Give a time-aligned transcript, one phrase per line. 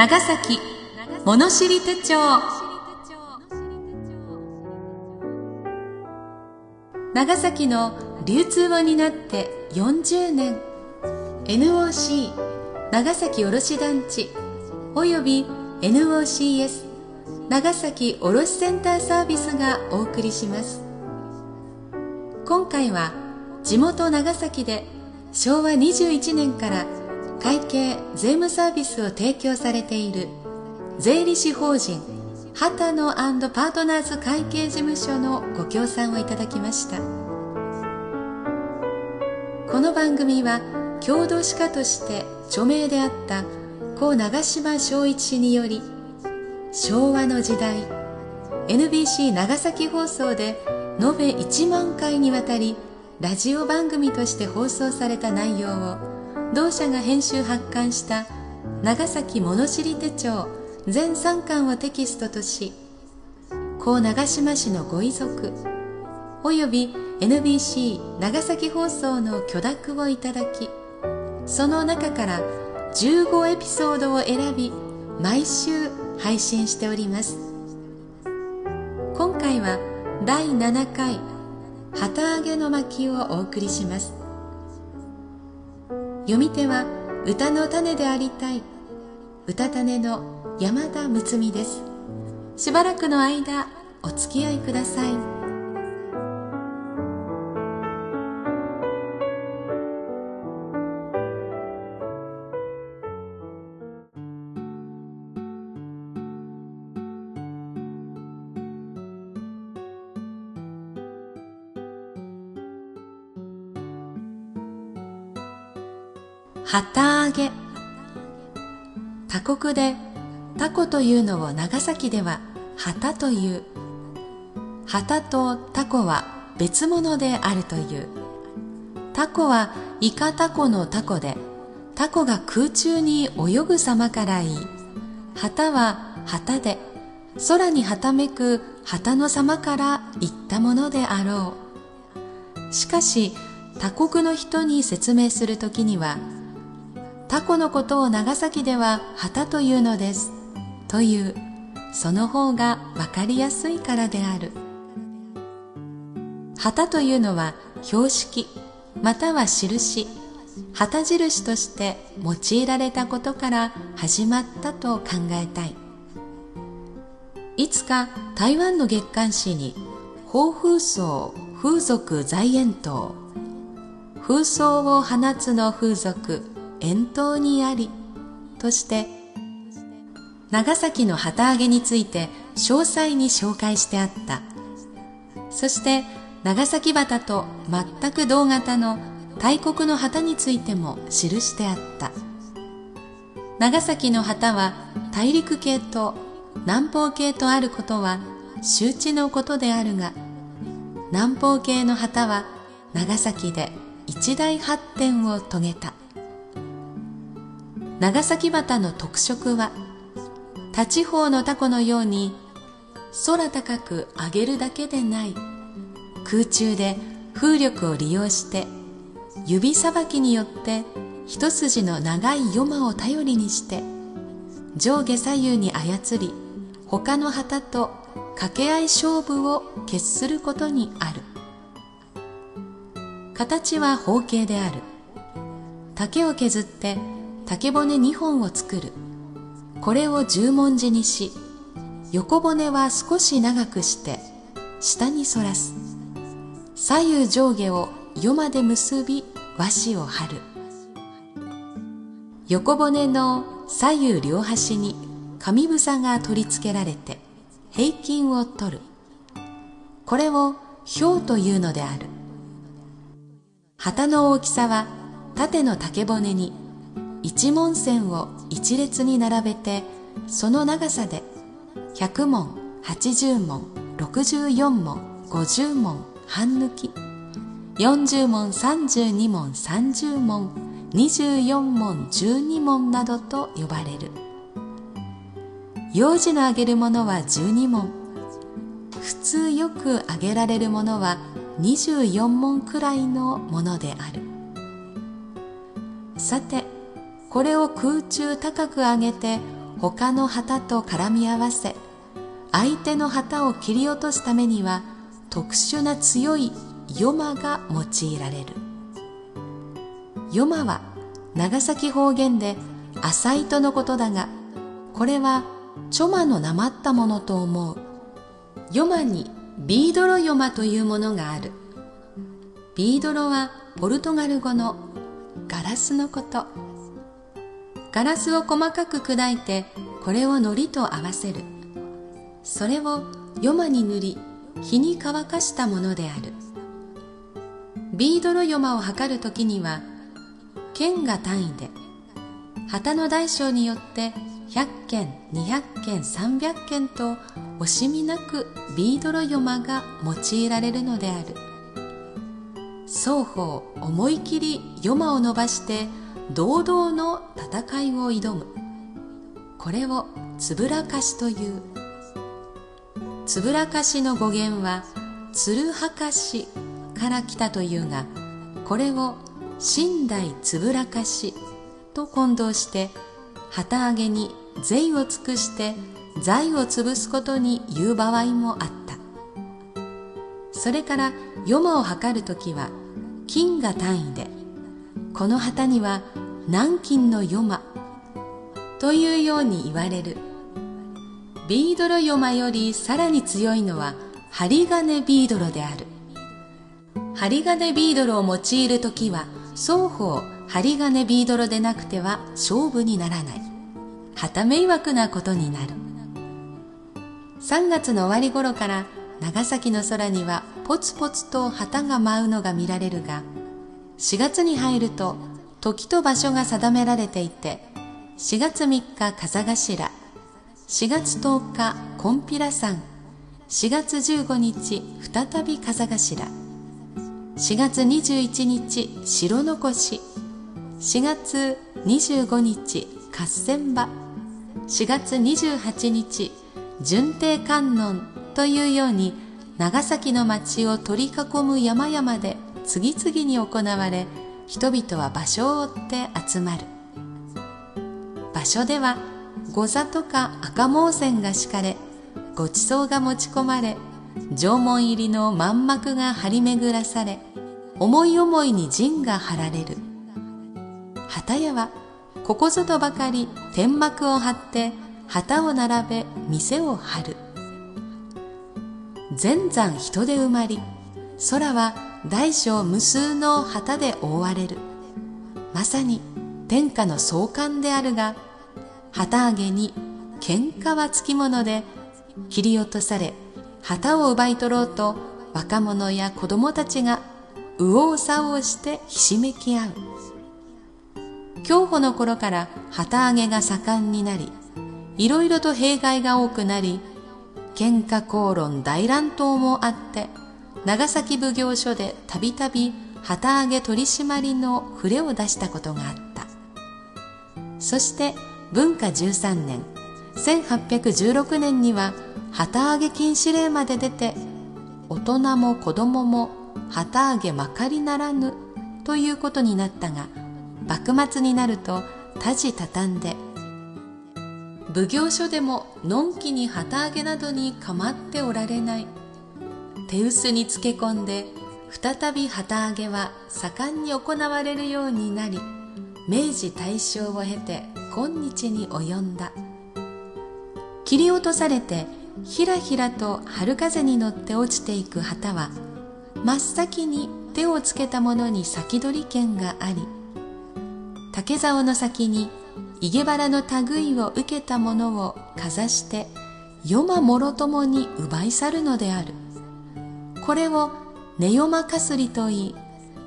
[0.00, 0.58] 長崎
[1.26, 2.14] 物知り手帳。
[7.12, 10.56] 長崎の流通を担って40年。
[11.44, 12.30] NOC
[12.90, 14.30] 長崎卸団地。
[14.94, 15.44] および
[15.82, 16.86] NOCS
[17.50, 20.80] 長崎卸センターサービスがお送りします。
[22.46, 23.12] 今回は
[23.62, 24.86] 地元長崎で
[25.34, 26.99] 昭和21年から
[27.42, 30.28] 会計税務サービスを提供されている
[30.98, 32.00] 税理士法人
[32.54, 33.14] 畑野
[33.50, 36.98] パートナーズ会計事務所のご協賛をいただきました。
[39.70, 40.60] この番組は
[41.00, 43.44] 共同歯科として著名であった
[44.00, 45.80] 故長島昭一氏により
[46.72, 47.76] 昭和の時代
[48.66, 50.60] NBC 長崎放送で
[51.00, 52.74] 延べ1万回にわたり
[53.20, 56.09] ラジオ番組として放送された内容を
[56.54, 58.26] 同社が編集発刊した
[58.82, 60.48] 長崎物知り手帳
[60.86, 62.72] 全3巻をテキストとし
[63.78, 65.52] 故長島市のご遺族
[66.42, 70.68] および NBC 長崎放送の許諾をいただき
[71.46, 72.40] その中から
[72.94, 74.72] 15エピソードを選び
[75.20, 77.36] 毎週配信しております。
[79.14, 79.78] 今回は
[80.24, 81.20] 第7回
[81.94, 84.19] 旗揚げの巻をお送りします。
[86.30, 86.84] 読み手は
[87.26, 88.62] 歌の種でありたい。
[89.48, 91.82] 歌種の山田睦美です。
[92.56, 93.66] しばらくの間
[94.04, 95.39] お付き合いください。
[116.64, 117.50] 旗揚げ。
[119.28, 119.96] 他国で
[120.58, 122.40] タコというのを長崎では
[122.76, 123.64] 旗という。
[124.86, 126.24] 旗とタコは
[126.58, 128.08] 別物であるという。
[129.12, 131.36] タコはイカタコのタコで
[131.94, 134.56] タコが空中に泳ぐ様からいい。
[135.36, 136.78] 旗は旗で
[137.48, 141.54] 空にはためく旗の様から言ったものであろ
[142.68, 142.74] う。
[142.74, 143.32] しかし
[143.78, 146.18] 他国の人に説明するときには
[147.30, 150.32] タコのことを長崎では旗というのです。
[150.88, 151.36] という
[151.92, 154.50] その方がわかりやすいからである。
[156.58, 158.48] 旗というのは標識
[159.00, 160.08] または印。
[160.74, 165.76] 旗印として用いられたことから始まったと考えたい。
[167.56, 169.76] いつか台湾の月刊誌に
[170.26, 173.14] 法風葬風俗在縁島
[174.20, 177.90] 風葬を放つの風俗遠島にあり
[178.58, 179.06] として
[180.50, 184.42] 長崎の旗揚げについて詳細に紹介してあった。
[185.50, 186.04] そして
[186.42, 188.98] 長崎旗と全く同型の
[189.38, 192.10] 大国の旗についても記してあった。
[193.58, 194.72] 長崎の旗は
[195.12, 196.14] 大陸系と
[196.66, 198.18] 南方系とあることは
[198.62, 200.12] 周知のことであるが
[201.12, 202.44] 南方系の旗は
[202.94, 203.70] 長崎で
[204.06, 205.92] 一大発展を遂げた。
[208.00, 209.72] 長崎旗の特色は
[210.72, 212.34] 他地方のタコのように
[213.26, 215.34] 空高く上げるだけでない。
[216.24, 216.96] 空中で
[217.34, 218.66] 風力を利用して
[219.46, 220.84] 指さばきによって
[221.26, 223.82] 一筋の長いヨマを頼りにして
[224.76, 226.32] 上下左右に操り
[226.86, 227.90] 他の旗と
[228.36, 231.20] 掛け合い勝負を決することにある。
[233.34, 234.80] 形は方形である。
[235.94, 236.96] 竹を削って
[237.50, 238.92] 竹骨2本を作る。
[239.80, 241.32] これを十文字にし
[242.12, 244.20] 横骨は少し長くして
[244.78, 245.74] 下に反らす。
[246.76, 249.24] 左右上下を夜まで結び
[249.58, 250.36] 和紙を張る。
[252.46, 254.94] 横骨の左右両端に
[255.40, 257.18] 紙房が取り付けられて
[257.72, 258.80] 平均を取る。
[260.06, 260.54] これを
[261.02, 262.06] 表というのである。
[263.76, 264.86] 旗の大きさは
[265.34, 266.59] 縦の竹骨に
[267.22, 269.82] 一文線を一列に並べて
[270.26, 271.22] その長さで
[271.94, 273.66] 100問80問
[273.98, 276.90] 64問50問半抜き
[277.76, 280.50] 40問32問30問
[280.92, 284.10] 24問12問などと呼ばれる。
[285.92, 287.90] 幼児のあげるものは12問
[289.00, 291.18] 普通よくあげられるものは
[291.60, 294.22] 24問くらいのものである。
[296.16, 296.64] さて
[297.30, 299.38] これを空中高く上げて
[299.78, 301.76] 他の旗と絡み合わせ
[302.52, 304.82] 相手の旗を切り落とすためには
[305.30, 306.52] 特殊な強い
[306.98, 308.46] ヨマが用いられる。
[310.32, 310.80] ヨマは
[311.36, 312.56] 長崎方言で
[313.00, 314.28] 浅糸のことだが
[314.92, 315.44] これは
[315.92, 317.76] チョマのなまったものと思う。
[318.72, 321.52] ヨマにビードロヨマというものがある。
[322.74, 324.74] ビードロはポルトガル語の
[325.46, 326.69] ガラスのこと。
[327.92, 329.64] ガラスを細かく砕いて
[330.04, 331.40] これを糊と合わせる。
[332.42, 333.04] それを
[333.42, 334.18] ヨマに塗り
[334.62, 336.32] 火に乾かしたものである。
[337.92, 339.82] ビードロヨマを測るときには
[340.72, 341.68] 県が単位で
[342.68, 344.12] 旗の大小によって
[344.48, 347.16] 100件200件300件と
[347.58, 348.46] 惜しみなく
[348.76, 351.34] ビードロヨマが用いられるのである。
[352.86, 355.86] 双方思い切りヨマを伸ばして
[356.32, 358.46] 堂々の戦いを挑む。
[359.58, 360.06] これを
[360.38, 361.60] つぶらかしという。
[363.26, 364.84] つぶらかしの語源は
[365.32, 366.46] つるはかし
[366.98, 368.06] から来たというが
[368.64, 369.16] これを
[369.58, 371.34] 寝台つぶらかし
[371.94, 372.90] と混同して
[373.50, 374.30] 旗揚げに
[374.62, 375.74] 税を尽くして
[376.22, 378.96] 財を潰すことに言う場合もあった。
[380.52, 381.12] それから
[381.44, 382.70] ヨマを測るときは
[383.26, 384.29] 金が単位で
[385.12, 386.02] この旗には
[386.46, 387.62] 南金のヨマ
[388.78, 390.16] というように言われる。
[391.48, 393.94] ビードロヨマよりさらに強いのは
[394.30, 395.86] 針金ビードロである。
[397.16, 403.42] 針金ビードロを用いるときは双方針金ビードロでなくては勝負にならない。
[404.14, 405.74] 旗迷惑なことになる。
[407.40, 408.86] 3月の終わり頃から
[409.20, 413.22] 長崎の空にはポツポツと旗が舞うのが見られるが
[414.00, 415.16] 4月に入ると
[415.60, 417.62] 時と場所が定められていて
[418.16, 419.90] 4月3日風頭
[420.68, 422.82] 4月10日コンピラ山
[423.50, 424.82] 4月15日
[425.12, 426.24] 再び風頭
[427.36, 430.00] 4月21日白残し
[430.78, 433.86] 4月25日合戦場
[434.66, 436.32] 4月28日
[436.80, 438.00] 順帝観音
[438.34, 439.12] というように
[439.58, 444.06] 長崎の町を取り囲む山々で次々に行われ
[444.46, 446.64] 人々は場所を追って集まる。
[448.34, 448.96] 場所では
[449.52, 451.76] 御座とか赤毛線が敷かれ
[452.34, 453.76] ごちそうが持ち込まれ
[454.34, 457.18] 縄文入りの満幕が張り巡らされ
[457.78, 459.76] 思い思いに陣が張られる。
[461.08, 461.70] 旗屋は
[462.24, 464.72] ここぞとばかり天幕を張って
[465.06, 467.16] 旗を並べ店を張る。
[469.16, 470.60] 全山人で埋まり
[471.30, 471.74] 空は
[472.06, 474.56] 大小無数の旗で覆われる。
[475.52, 476.00] まさに
[476.48, 478.14] 天下の壮観であるが
[478.92, 479.74] 旗揚げに
[480.20, 481.62] 喧嘩はつきもので
[482.28, 483.12] 切り落とされ
[483.62, 484.96] 旗を奪い取ろうと
[485.32, 487.00] 若者や子供たちが
[487.58, 489.70] 右往左往してひしめき合う。
[491.42, 494.30] 競歩の頃から旗揚げが盛んになり
[494.98, 496.80] いろいろと弊害が多くなり
[497.54, 500.08] 喧嘩口論大乱闘もあって
[500.64, 502.72] 長崎奉行所でたびたび
[503.02, 506.10] 旗揚げ取締りの触れを出したことがあった。
[507.60, 508.14] そして
[508.52, 509.62] 文化13年
[510.16, 511.92] 1816年には
[512.32, 514.14] 旗揚げ禁止令まで出て
[514.88, 516.30] 大人も子供も
[516.70, 518.34] 旗揚げまかりならぬ
[518.84, 520.08] ということになったが
[520.66, 521.82] 幕末になると
[522.18, 523.14] 多事畳んで
[524.74, 528.86] 奉行所でものんきに旗揚げなどに構っておられない
[529.90, 531.24] 手薄につけ込んで
[531.68, 535.40] 再び旗揚げは盛んに行われるようになり
[536.08, 539.32] 明治大正を経て今日に及んだ。
[540.84, 541.86] 切り落とされて
[542.24, 545.50] ひらひらと春風に乗って落ちていく旗は
[546.24, 549.76] 真っ先に手をつけたものに先取り権があり
[551.12, 552.30] 竹竿の先に
[552.80, 556.06] 伊毛原の類を受けたものをかざして
[556.64, 559.19] 夜間もろともに奪い去るのである。
[560.24, 560.70] これを
[561.18, 562.54] 寝夜間かすりといい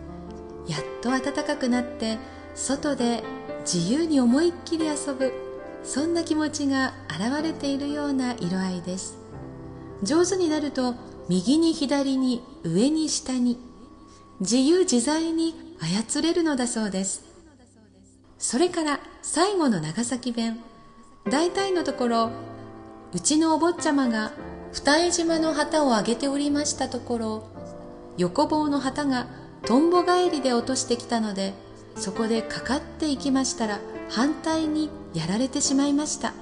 [0.67, 2.19] やっと暖かくなって
[2.55, 3.23] 外で
[3.61, 5.33] 自由に思いっきり遊ぶ
[5.85, 9.19] そんな気持ちが現れているような色合いです。
[10.03, 10.95] 上手になると
[11.29, 13.59] 右に左に上に下に
[14.41, 17.25] 自由自在に操れるのだそうです。
[18.39, 20.59] それから最後の長崎弁。
[21.31, 22.31] 大体のところ
[23.15, 24.33] うちのお坊ちゃまが
[24.75, 27.49] 二重島の旗をあげておりましたところ
[28.19, 29.29] 横棒の旗が
[29.65, 31.55] とんぼ返りで落としてきたので
[31.95, 33.79] そこでかかっていきましたら
[34.11, 36.35] 反対にやられてしまいました。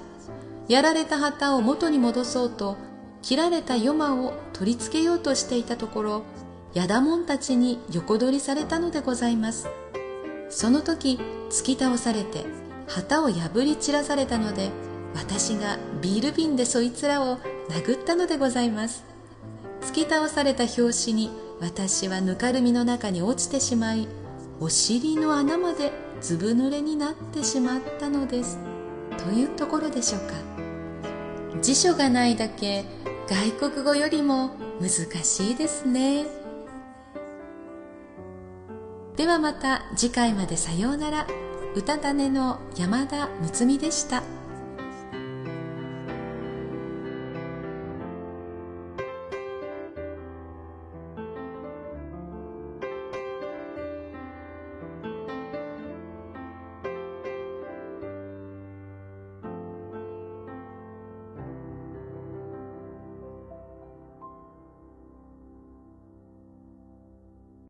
[0.66, 2.78] やられた旗を元に戻そうと
[3.20, 6.22] 切られたヨマを取り付けようとしていたところ
[6.72, 9.68] やだもんたちに横取りされたのでございます。
[10.48, 12.46] その時突き倒されて
[12.88, 14.70] 旗を破り散らされたので
[15.14, 19.04] 私がビール瓶でそいつらを殴ったのでございます。
[19.82, 24.08] 突き倒された拍子に私はぬかるみの中に落ちてしまい
[24.60, 28.58] お尻の穴までずぶ濡れになってしまったのです。
[29.18, 30.34] というところでしょうか。
[31.60, 32.84] 辞書がないだけ
[33.28, 34.90] 外国語よりも難
[35.24, 36.26] しいですね。
[39.16, 41.26] ではまた次回までさようなら。
[41.74, 44.22] 歌種の山田睦美でした。